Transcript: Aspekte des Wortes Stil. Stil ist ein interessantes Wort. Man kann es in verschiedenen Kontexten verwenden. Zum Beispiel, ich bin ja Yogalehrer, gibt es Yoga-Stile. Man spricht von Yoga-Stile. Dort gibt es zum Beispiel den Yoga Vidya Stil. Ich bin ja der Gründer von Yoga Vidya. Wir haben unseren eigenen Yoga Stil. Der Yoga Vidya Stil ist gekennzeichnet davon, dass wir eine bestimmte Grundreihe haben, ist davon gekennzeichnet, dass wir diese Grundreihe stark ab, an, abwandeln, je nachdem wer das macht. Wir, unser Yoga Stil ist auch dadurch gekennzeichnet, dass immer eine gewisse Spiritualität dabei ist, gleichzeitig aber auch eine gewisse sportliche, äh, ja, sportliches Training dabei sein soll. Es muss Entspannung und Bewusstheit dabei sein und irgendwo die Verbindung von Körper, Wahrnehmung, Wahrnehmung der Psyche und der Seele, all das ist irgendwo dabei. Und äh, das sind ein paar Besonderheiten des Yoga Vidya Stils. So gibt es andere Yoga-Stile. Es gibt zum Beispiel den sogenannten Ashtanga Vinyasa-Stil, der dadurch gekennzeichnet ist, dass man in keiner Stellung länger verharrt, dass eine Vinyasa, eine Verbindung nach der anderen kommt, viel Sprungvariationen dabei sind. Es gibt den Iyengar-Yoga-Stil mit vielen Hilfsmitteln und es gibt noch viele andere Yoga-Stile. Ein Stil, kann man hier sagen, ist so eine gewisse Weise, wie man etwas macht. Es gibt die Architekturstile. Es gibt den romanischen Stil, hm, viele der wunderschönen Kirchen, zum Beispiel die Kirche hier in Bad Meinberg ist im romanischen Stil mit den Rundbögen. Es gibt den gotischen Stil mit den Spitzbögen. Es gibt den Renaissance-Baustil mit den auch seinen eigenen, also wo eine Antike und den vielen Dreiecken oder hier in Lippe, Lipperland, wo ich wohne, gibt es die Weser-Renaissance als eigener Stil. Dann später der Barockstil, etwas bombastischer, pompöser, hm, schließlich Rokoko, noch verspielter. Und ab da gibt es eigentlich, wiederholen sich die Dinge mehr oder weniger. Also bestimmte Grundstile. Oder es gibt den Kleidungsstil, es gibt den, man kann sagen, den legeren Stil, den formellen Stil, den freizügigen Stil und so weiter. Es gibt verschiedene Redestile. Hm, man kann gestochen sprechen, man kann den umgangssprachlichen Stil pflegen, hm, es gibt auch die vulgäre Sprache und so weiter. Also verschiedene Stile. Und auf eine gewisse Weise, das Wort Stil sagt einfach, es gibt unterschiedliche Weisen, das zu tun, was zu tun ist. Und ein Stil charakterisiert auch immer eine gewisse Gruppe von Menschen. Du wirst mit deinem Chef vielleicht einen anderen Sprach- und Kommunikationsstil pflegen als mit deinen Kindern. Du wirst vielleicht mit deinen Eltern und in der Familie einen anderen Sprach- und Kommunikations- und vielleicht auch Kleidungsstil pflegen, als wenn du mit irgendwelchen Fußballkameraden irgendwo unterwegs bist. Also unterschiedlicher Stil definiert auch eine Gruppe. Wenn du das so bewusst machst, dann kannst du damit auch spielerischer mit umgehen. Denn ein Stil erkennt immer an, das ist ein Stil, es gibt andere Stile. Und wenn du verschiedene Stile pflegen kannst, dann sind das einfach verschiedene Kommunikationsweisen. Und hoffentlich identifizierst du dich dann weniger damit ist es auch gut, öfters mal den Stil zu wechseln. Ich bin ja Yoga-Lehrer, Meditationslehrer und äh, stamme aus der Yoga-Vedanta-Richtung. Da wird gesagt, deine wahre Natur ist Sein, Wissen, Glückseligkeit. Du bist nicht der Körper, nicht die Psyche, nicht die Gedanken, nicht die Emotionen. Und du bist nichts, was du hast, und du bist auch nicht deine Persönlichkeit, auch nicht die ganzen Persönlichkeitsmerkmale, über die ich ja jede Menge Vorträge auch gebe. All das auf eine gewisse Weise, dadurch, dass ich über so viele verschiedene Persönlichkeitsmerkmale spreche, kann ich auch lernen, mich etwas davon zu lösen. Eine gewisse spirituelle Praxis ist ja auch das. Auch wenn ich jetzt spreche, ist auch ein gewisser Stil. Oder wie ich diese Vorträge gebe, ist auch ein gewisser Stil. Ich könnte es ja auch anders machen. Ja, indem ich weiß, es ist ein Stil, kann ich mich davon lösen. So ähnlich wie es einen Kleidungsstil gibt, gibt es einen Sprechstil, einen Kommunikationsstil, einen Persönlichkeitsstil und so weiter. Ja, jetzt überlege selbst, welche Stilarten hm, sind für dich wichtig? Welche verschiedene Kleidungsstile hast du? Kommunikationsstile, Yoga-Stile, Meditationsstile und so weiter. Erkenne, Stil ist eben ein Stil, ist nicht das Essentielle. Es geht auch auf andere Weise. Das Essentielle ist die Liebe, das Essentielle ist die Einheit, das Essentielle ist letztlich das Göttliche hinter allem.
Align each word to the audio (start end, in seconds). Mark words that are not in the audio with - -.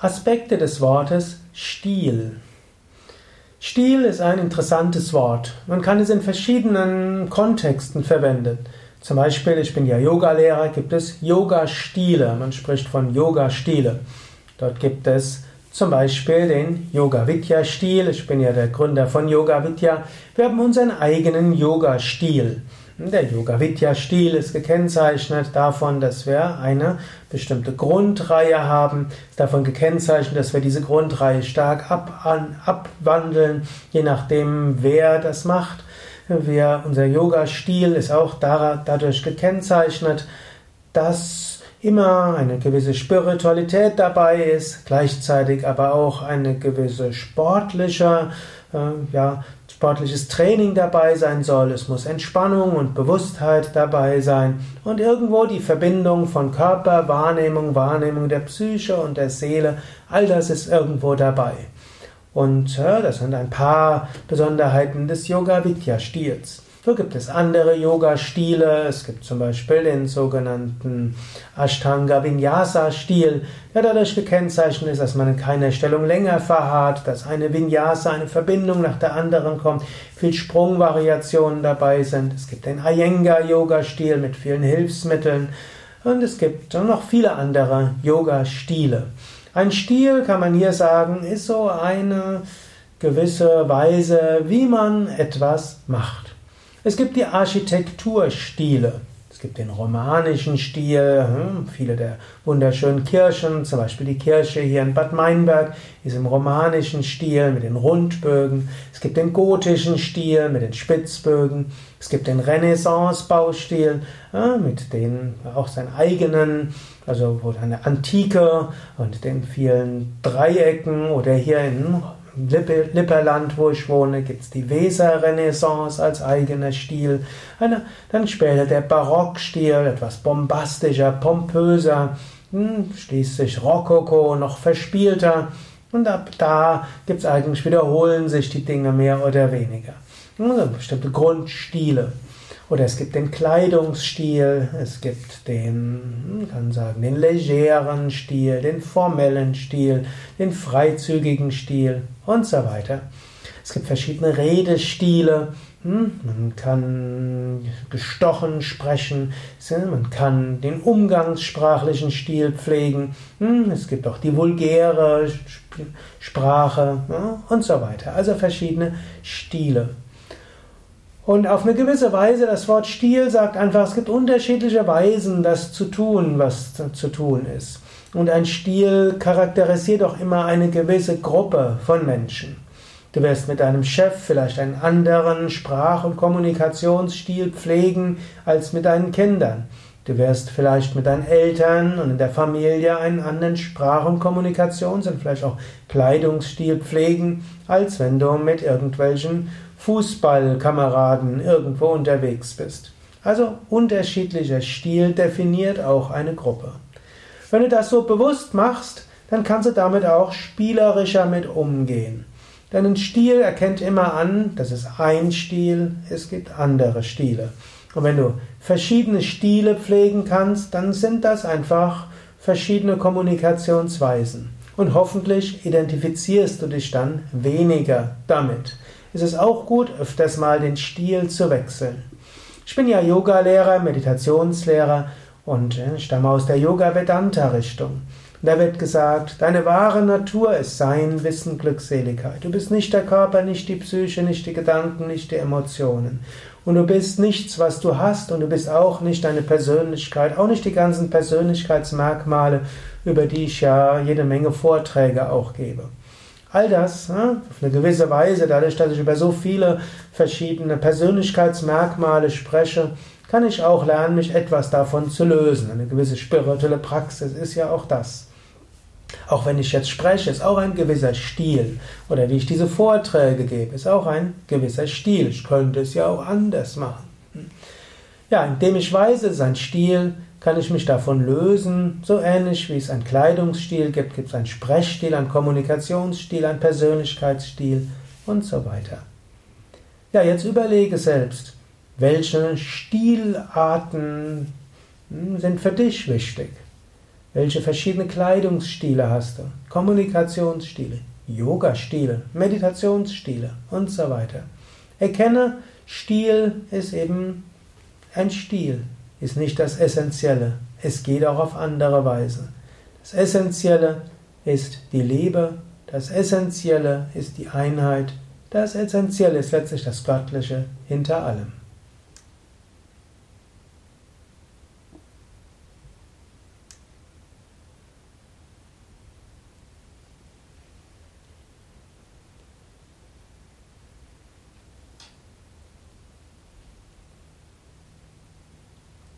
Aspekte 0.00 0.58
des 0.58 0.80
Wortes 0.80 1.38
Stil. 1.52 2.36
Stil 3.60 4.04
ist 4.04 4.20
ein 4.20 4.38
interessantes 4.38 5.12
Wort. 5.12 5.54
Man 5.66 5.80
kann 5.80 6.00
es 6.00 6.10
in 6.10 6.20
verschiedenen 6.20 7.30
Kontexten 7.30 8.04
verwenden. 8.04 8.58
Zum 9.00 9.16
Beispiel, 9.16 9.58
ich 9.58 9.72
bin 9.72 9.86
ja 9.86 9.98
Yogalehrer, 9.98 10.68
gibt 10.68 10.92
es 10.92 11.20
Yoga-Stile. 11.20 12.36
Man 12.38 12.52
spricht 12.52 12.88
von 12.88 13.14
Yoga-Stile. 13.14 14.00
Dort 14.58 14.80
gibt 14.80 15.06
es 15.06 15.44
zum 15.74 15.90
Beispiel 15.90 16.46
den 16.46 16.88
Yoga 16.92 17.26
Vidya 17.26 17.64
Stil. 17.64 18.08
Ich 18.08 18.28
bin 18.28 18.40
ja 18.40 18.52
der 18.52 18.68
Gründer 18.68 19.08
von 19.08 19.28
Yoga 19.28 19.64
Vidya. 19.64 20.04
Wir 20.36 20.44
haben 20.44 20.60
unseren 20.60 20.92
eigenen 20.92 21.52
Yoga 21.52 21.98
Stil. 21.98 22.62
Der 22.96 23.24
Yoga 23.24 23.58
Vidya 23.58 23.92
Stil 23.96 24.34
ist 24.34 24.52
gekennzeichnet 24.52 25.48
davon, 25.52 26.00
dass 26.00 26.28
wir 26.28 26.60
eine 26.60 26.98
bestimmte 27.28 27.72
Grundreihe 27.72 28.62
haben, 28.62 29.08
ist 29.30 29.40
davon 29.40 29.64
gekennzeichnet, 29.64 30.38
dass 30.38 30.54
wir 30.54 30.60
diese 30.60 30.80
Grundreihe 30.80 31.42
stark 31.42 31.90
ab, 31.90 32.20
an, 32.24 32.54
abwandeln, 32.64 33.66
je 33.90 34.04
nachdem 34.04 34.80
wer 34.80 35.18
das 35.18 35.44
macht. 35.44 35.82
Wir, 36.28 36.84
unser 36.86 37.06
Yoga 37.06 37.48
Stil 37.48 37.94
ist 37.94 38.12
auch 38.12 38.34
dadurch 38.38 39.24
gekennzeichnet, 39.24 40.28
dass 40.92 41.53
immer 41.84 42.34
eine 42.36 42.58
gewisse 42.58 42.94
Spiritualität 42.94 43.98
dabei 43.98 44.42
ist, 44.42 44.86
gleichzeitig 44.86 45.66
aber 45.66 45.94
auch 45.94 46.22
eine 46.22 46.58
gewisse 46.58 47.12
sportliche, 47.12 48.30
äh, 48.72 48.78
ja, 49.12 49.44
sportliches 49.70 50.28
Training 50.28 50.74
dabei 50.74 51.14
sein 51.14 51.44
soll. 51.44 51.72
Es 51.72 51.88
muss 51.88 52.06
Entspannung 52.06 52.72
und 52.72 52.94
Bewusstheit 52.94 53.70
dabei 53.74 54.20
sein 54.20 54.60
und 54.82 54.98
irgendwo 54.98 55.44
die 55.44 55.60
Verbindung 55.60 56.26
von 56.26 56.52
Körper, 56.52 57.06
Wahrnehmung, 57.06 57.74
Wahrnehmung 57.74 58.30
der 58.30 58.40
Psyche 58.40 58.96
und 58.96 59.18
der 59.18 59.28
Seele, 59.28 59.76
all 60.08 60.26
das 60.26 60.48
ist 60.48 60.68
irgendwo 60.68 61.14
dabei. 61.14 61.52
Und 62.32 62.78
äh, 62.78 63.02
das 63.02 63.18
sind 63.18 63.34
ein 63.34 63.50
paar 63.50 64.08
Besonderheiten 64.26 65.06
des 65.06 65.28
Yoga 65.28 65.62
Vidya 65.64 65.98
Stils. 65.98 66.62
So 66.84 66.94
gibt 66.94 67.14
es 67.14 67.30
andere 67.30 67.76
Yoga-Stile. 67.76 68.84
Es 68.86 69.06
gibt 69.06 69.24
zum 69.24 69.38
Beispiel 69.38 69.84
den 69.84 70.06
sogenannten 70.06 71.14
Ashtanga 71.56 72.22
Vinyasa-Stil, 72.22 73.40
der 73.74 73.82
dadurch 73.82 74.14
gekennzeichnet 74.14 74.92
ist, 74.92 75.00
dass 75.00 75.14
man 75.14 75.28
in 75.28 75.38
keiner 75.38 75.72
Stellung 75.72 76.04
länger 76.04 76.40
verharrt, 76.40 77.06
dass 77.06 77.26
eine 77.26 77.50
Vinyasa, 77.54 78.10
eine 78.10 78.26
Verbindung 78.26 78.82
nach 78.82 78.98
der 78.98 79.14
anderen 79.14 79.56
kommt, 79.56 79.82
viel 80.14 80.34
Sprungvariationen 80.34 81.62
dabei 81.62 82.02
sind. 82.02 82.34
Es 82.34 82.48
gibt 82.48 82.66
den 82.66 82.82
Iyengar-Yoga-Stil 82.84 84.18
mit 84.18 84.36
vielen 84.36 84.62
Hilfsmitteln 84.62 85.48
und 86.04 86.22
es 86.22 86.36
gibt 86.36 86.74
noch 86.74 87.02
viele 87.04 87.32
andere 87.32 87.94
Yoga-Stile. 88.02 89.04
Ein 89.54 89.72
Stil, 89.72 90.22
kann 90.24 90.40
man 90.40 90.52
hier 90.52 90.74
sagen, 90.74 91.24
ist 91.24 91.46
so 91.46 91.70
eine 91.70 92.42
gewisse 92.98 93.70
Weise, 93.70 94.42
wie 94.44 94.66
man 94.66 95.08
etwas 95.08 95.80
macht. 95.86 96.34
Es 96.86 96.98
gibt 96.98 97.16
die 97.16 97.24
Architekturstile. 97.24 99.00
Es 99.30 99.40
gibt 99.40 99.56
den 99.56 99.70
romanischen 99.70 100.58
Stil, 100.58 101.26
hm, 101.26 101.66
viele 101.66 101.96
der 101.96 102.18
wunderschönen 102.44 103.04
Kirchen, 103.04 103.64
zum 103.64 103.78
Beispiel 103.78 104.06
die 104.06 104.18
Kirche 104.18 104.60
hier 104.60 104.82
in 104.82 104.92
Bad 104.92 105.14
Meinberg 105.14 105.74
ist 106.04 106.14
im 106.14 106.26
romanischen 106.26 107.02
Stil 107.02 107.52
mit 107.52 107.62
den 107.62 107.76
Rundbögen. 107.76 108.68
Es 108.92 109.00
gibt 109.00 109.16
den 109.16 109.32
gotischen 109.32 109.96
Stil 109.96 110.50
mit 110.50 110.60
den 110.60 110.74
Spitzbögen. 110.74 111.72
Es 111.98 112.10
gibt 112.10 112.26
den 112.26 112.38
Renaissance-Baustil 112.38 114.02
mit 114.62 114.92
den 114.92 115.36
auch 115.54 115.68
seinen 115.68 115.94
eigenen, 115.94 116.74
also 117.06 117.40
wo 117.42 117.54
eine 117.58 117.86
Antike 117.86 118.68
und 118.98 119.24
den 119.24 119.42
vielen 119.42 120.18
Dreiecken 120.20 121.08
oder 121.08 121.32
hier 121.32 121.60
in 121.60 122.02
Lippe, 122.36 122.90
Lipperland, 122.92 123.56
wo 123.56 123.70
ich 123.70 123.88
wohne, 123.88 124.22
gibt 124.22 124.42
es 124.42 124.50
die 124.50 124.68
Weser-Renaissance 124.68 126.02
als 126.02 126.22
eigener 126.22 126.72
Stil. 126.72 127.24
Dann 128.10 128.28
später 128.28 128.66
der 128.66 128.80
Barockstil, 128.80 129.86
etwas 129.86 130.16
bombastischer, 130.16 131.12
pompöser, 131.12 132.16
hm, 132.50 132.92
schließlich 132.96 133.62
Rokoko, 133.62 134.36
noch 134.36 134.58
verspielter. 134.58 135.48
Und 135.92 136.08
ab 136.08 136.30
da 136.38 136.88
gibt 137.06 137.20
es 137.20 137.26
eigentlich, 137.26 137.64
wiederholen 137.64 138.28
sich 138.28 138.50
die 138.50 138.64
Dinge 138.64 138.92
mehr 138.92 139.24
oder 139.24 139.52
weniger. 139.52 139.94
Also 140.38 140.66
bestimmte 140.66 141.10
Grundstile. 141.10 142.12
Oder 142.70 142.86
es 142.86 142.96
gibt 142.96 143.14
den 143.14 143.30
Kleidungsstil, 143.30 144.68
es 144.80 145.00
gibt 145.02 145.46
den, 145.48 146.38
man 146.38 146.50
kann 146.50 146.72
sagen, 146.72 147.02
den 147.02 147.16
legeren 147.16 148.10
Stil, 148.10 148.62
den 148.62 148.80
formellen 148.80 149.54
Stil, 149.54 150.06
den 150.38 150.50
freizügigen 150.50 151.52
Stil 151.52 152.02
und 152.24 152.46
so 152.46 152.64
weiter. 152.64 153.02
Es 153.62 153.72
gibt 153.72 153.86
verschiedene 153.86 154.36
Redestile. 154.36 155.54
Hm, 155.82 156.20
man 156.22 156.56
kann 156.56 157.66
gestochen 157.90 158.62
sprechen, 158.62 159.34
man 159.90 160.08
kann 160.08 160.62
den 160.62 160.80
umgangssprachlichen 160.80 162.10
Stil 162.10 162.52
pflegen, 162.52 163.14
hm, 163.38 163.70
es 163.70 163.86
gibt 163.88 164.06
auch 164.06 164.16
die 164.16 164.34
vulgäre 164.34 165.30
Sprache 166.20 167.02
und 167.50 167.62
so 167.62 167.82
weiter. 167.82 168.14
Also 168.14 168.34
verschiedene 168.34 168.94
Stile. 169.22 169.90
Und 171.26 171.46
auf 171.46 171.64
eine 171.64 171.74
gewisse 171.74 172.12
Weise, 172.12 172.44
das 172.44 172.68
Wort 172.68 172.86
Stil 172.86 173.30
sagt 173.30 173.56
einfach, 173.56 173.88
es 173.88 173.94
gibt 173.94 174.10
unterschiedliche 174.10 174.86
Weisen, 174.86 175.42
das 175.42 175.72
zu 175.72 175.86
tun, 175.86 176.38
was 176.38 176.74
zu 176.92 177.08
tun 177.08 177.46
ist. 177.46 177.80
Und 178.12 178.28
ein 178.28 178.44
Stil 178.44 179.16
charakterisiert 179.18 180.02
auch 180.02 180.20
immer 180.20 180.44
eine 180.44 180.68
gewisse 180.68 181.18
Gruppe 181.18 181.78
von 181.84 182.04
Menschen. 182.04 182.56
Du 183.12 183.22
wirst 183.22 183.48
mit 183.48 183.60
deinem 183.60 183.84
Chef 183.84 184.14
vielleicht 184.14 184.58
einen 184.58 184.74
anderen 184.74 185.48
Sprach- 185.48 186.04
und 186.04 186.16
Kommunikationsstil 186.16 187.52
pflegen 187.52 188.18
als 188.44 188.74
mit 188.74 188.84
deinen 188.84 189.10
Kindern. 189.10 189.68
Du 190.04 190.18
wirst 190.18 190.50
vielleicht 190.50 190.94
mit 190.94 191.06
deinen 191.06 191.26
Eltern 191.26 191.98
und 191.98 192.10
in 192.10 192.18
der 192.18 192.28
Familie 192.28 192.98
einen 192.98 193.20
anderen 193.20 193.56
Sprach- 193.56 194.04
und 194.04 194.22
Kommunikations- 194.22 195.08
und 195.08 195.22
vielleicht 195.22 195.44
auch 195.44 195.56
Kleidungsstil 195.88 196.76
pflegen, 196.76 197.42
als 197.66 197.98
wenn 198.00 198.18
du 198.18 198.32
mit 198.32 198.62
irgendwelchen 198.62 199.48
Fußballkameraden 199.84 201.44
irgendwo 201.44 201.88
unterwegs 201.88 202.54
bist. 202.54 202.92
Also 203.22 203.58
unterschiedlicher 203.68 204.62
Stil 204.62 205.12
definiert 205.12 205.78
auch 205.78 206.10
eine 206.10 206.34
Gruppe. 206.34 206.72
Wenn 207.50 207.62
du 207.62 207.68
das 207.68 207.90
so 207.90 208.04
bewusst 208.04 208.54
machst, 208.54 209.06
dann 209.28 209.44
kannst 209.44 209.68
du 209.68 209.72
damit 209.72 210.06
auch 210.06 210.32
spielerischer 210.32 211.26
mit 211.26 211.46
umgehen. 211.46 212.24
Denn 212.72 212.86
ein 212.86 212.96
Stil 212.96 213.42
erkennt 213.42 213.82
immer 213.82 214.14
an, 214.14 214.52
das 214.56 214.72
ist 214.72 214.88
ein 214.98 215.32
Stil, 215.32 215.96
es 216.08 216.30
gibt 216.30 216.58
andere 216.58 217.02
Stile. 217.02 217.50
Und 217.94 218.04
wenn 218.04 218.16
du 218.16 218.34
verschiedene 218.60 219.20
Stile 219.20 219.76
pflegen 219.76 220.24
kannst, 220.24 220.72
dann 220.72 220.94
sind 220.94 221.26
das 221.26 221.44
einfach 221.44 222.06
verschiedene 222.38 222.96
Kommunikationsweisen. 222.96 224.48
Und 224.78 224.94
hoffentlich 224.94 225.66
identifizierst 225.66 226.62
du 226.62 226.68
dich 226.68 226.90
dann 226.90 227.24
weniger 227.32 228.16
damit 228.26 228.78
ist 229.14 229.22
es 229.22 229.34
auch 229.34 229.64
gut, 229.64 229.90
öfters 229.98 230.36
mal 230.36 230.60
den 230.60 230.76
Stil 230.76 231.30
zu 231.30 231.48
wechseln. 231.48 232.02
Ich 232.66 232.74
bin 232.74 232.88
ja 232.88 233.00
Yoga-Lehrer, 233.00 233.78
Meditationslehrer 233.78 235.06
und 235.46 235.78
äh, 235.78 235.98
stamme 235.98 236.28
aus 236.28 236.46
der 236.46 236.58
Yoga-Vedanta-Richtung. 236.58 238.02
Da 238.42 238.58
wird 238.58 238.78
gesagt, 238.78 239.36
deine 239.38 239.64
wahre 239.64 240.02
Natur 240.02 240.56
ist 240.56 240.76
Sein, 240.76 241.22
Wissen, 241.22 241.56
Glückseligkeit. 241.56 242.42
Du 242.44 242.50
bist 242.50 242.70
nicht 242.70 242.92
der 242.92 243.06
Körper, 243.06 243.42
nicht 243.42 243.68
die 243.68 243.76
Psyche, 243.76 244.22
nicht 244.22 244.44
die 244.44 244.52
Gedanken, 244.52 245.06
nicht 245.06 245.30
die 245.30 245.36
Emotionen. 245.36 246.20
Und 246.64 246.74
du 246.74 246.84
bist 246.84 247.18
nichts, 247.18 247.58
was 247.58 247.80
du 247.80 247.96
hast, 247.96 248.32
und 248.32 248.40
du 248.40 248.46
bist 248.46 248.68
auch 248.68 249.00
nicht 249.00 249.24
deine 249.24 249.42
Persönlichkeit, 249.42 250.36
auch 250.36 250.48
nicht 250.48 250.64
die 250.64 250.72
ganzen 250.72 251.08
Persönlichkeitsmerkmale, 251.08 252.62
über 253.04 253.26
die 253.26 253.44
ich 253.44 253.60
ja 253.60 254.00
jede 254.00 254.24
Menge 254.24 254.50
Vorträge 254.50 255.30
auch 255.30 255.52
gebe. 255.52 255.84
All 256.54 256.68
das 256.68 257.10
auf 257.10 257.62
eine 257.62 257.70
gewisse 257.72 258.08
Weise, 258.08 258.46
dadurch, 258.46 258.76
dass 258.76 258.92
ich 258.92 259.00
über 259.00 259.16
so 259.16 259.32
viele 259.32 259.80
verschiedene 260.12 260.76
Persönlichkeitsmerkmale 260.76 262.30
spreche, 262.30 262.92
kann 263.28 263.44
ich 263.44 263.60
auch 263.64 263.84
lernen, 263.84 264.14
mich 264.14 264.32
etwas 264.32 264.70
davon 264.70 265.10
zu 265.10 265.24
lösen. 265.24 265.72
Eine 265.72 265.86
gewisse 265.86 266.16
spirituelle 266.16 266.78
Praxis 266.78 267.32
ist 267.32 267.56
ja 267.56 267.70
auch 267.70 267.86
das. 267.86 268.28
Auch 269.26 269.46
wenn 269.46 269.58
ich 269.58 269.72
jetzt 269.72 269.90
spreche, 269.90 270.30
ist 270.30 270.44
auch 270.44 270.58
ein 270.58 270.76
gewisser 270.76 271.12
Stil. 271.12 271.80
Oder 272.08 272.28
wie 272.28 272.36
ich 272.36 272.46
diese 272.46 272.68
Vorträge 272.68 273.46
gebe, 273.46 273.74
ist 273.74 273.88
auch 273.88 274.06
ein 274.06 274.34
gewisser 274.46 274.86
Stil. 274.86 275.26
Ich 275.26 275.42
könnte 275.42 275.80
es 275.80 275.94
ja 275.94 276.06
auch 276.06 276.24
anders 276.24 276.76
machen. 276.76 277.02
Ja, 278.30 278.44
indem 278.44 278.76
ich 278.76 278.92
weiß, 278.92 279.24
es 279.24 279.32
ist 279.32 279.40
ein 279.40 279.56
Stil, 279.56 280.14
kann 280.44 280.60
ich 280.60 280.68
mich 280.68 280.84
davon 280.84 281.24
lösen. 281.24 282.02
So 282.04 282.20
ähnlich 282.20 282.68
wie 282.68 282.76
es 282.76 282.90
einen 282.90 283.02
Kleidungsstil 283.02 283.90
gibt, 283.90 284.14
gibt 284.14 284.28
es 284.28 284.34
einen 284.34 284.44
Sprechstil, 284.44 285.14
einen 285.14 285.30
Kommunikationsstil, 285.30 286.44
einen 286.44 286.60
Persönlichkeitsstil 286.60 287.88
und 288.26 288.44
so 288.44 288.62
weiter. 288.66 288.98
Ja, 290.12 290.22
jetzt 290.22 290.44
überlege 290.44 290.98
selbst, 290.98 291.54
welche 291.96 292.58
Stilarten 292.58 294.52
hm, 295.08 295.38
sind 295.38 295.62
für 295.62 295.72
dich 295.72 296.06
wichtig? 296.08 296.50
Welche 297.32 297.62
verschiedene 297.62 298.06
Kleidungsstile 298.06 299.08
hast 299.08 299.38
du? 299.38 299.44
Kommunikationsstile, 299.70 300.98
Yoga-Stile, 301.26 302.20
Meditationsstile 302.34 303.54
und 303.70 303.90
so 303.90 304.10
weiter. 304.10 304.42
Erkenne, 304.98 305.60
Stil 305.86 306.52
ist 306.70 306.92
eben 306.92 307.44
ein 308.14 308.30
Stil, 308.30 308.82
ist 309.24 309.38
nicht 309.38 309.58
das 309.58 309.80
Essentielle. 309.80 310.52
Es 310.82 311.02
geht 311.02 311.24
auch 311.24 311.38
auf 311.38 311.56
andere 311.56 312.04
Weise. 312.04 312.50
Das 313.00 313.14
Essentielle 313.14 314.02
ist 314.44 314.80
die 314.92 315.00
Liebe, 315.00 315.54
das 315.86 316.10
Essentielle 316.10 317.06
ist 317.14 317.38
die 317.38 317.48
Einheit, 317.48 318.12
das 318.50 318.74
Essentielle 318.74 319.38
ist 319.38 319.52
letztlich 319.52 319.82
das 319.82 320.04
Göttliche 320.04 320.66
hinter 320.86 321.24
allem. 321.24 321.52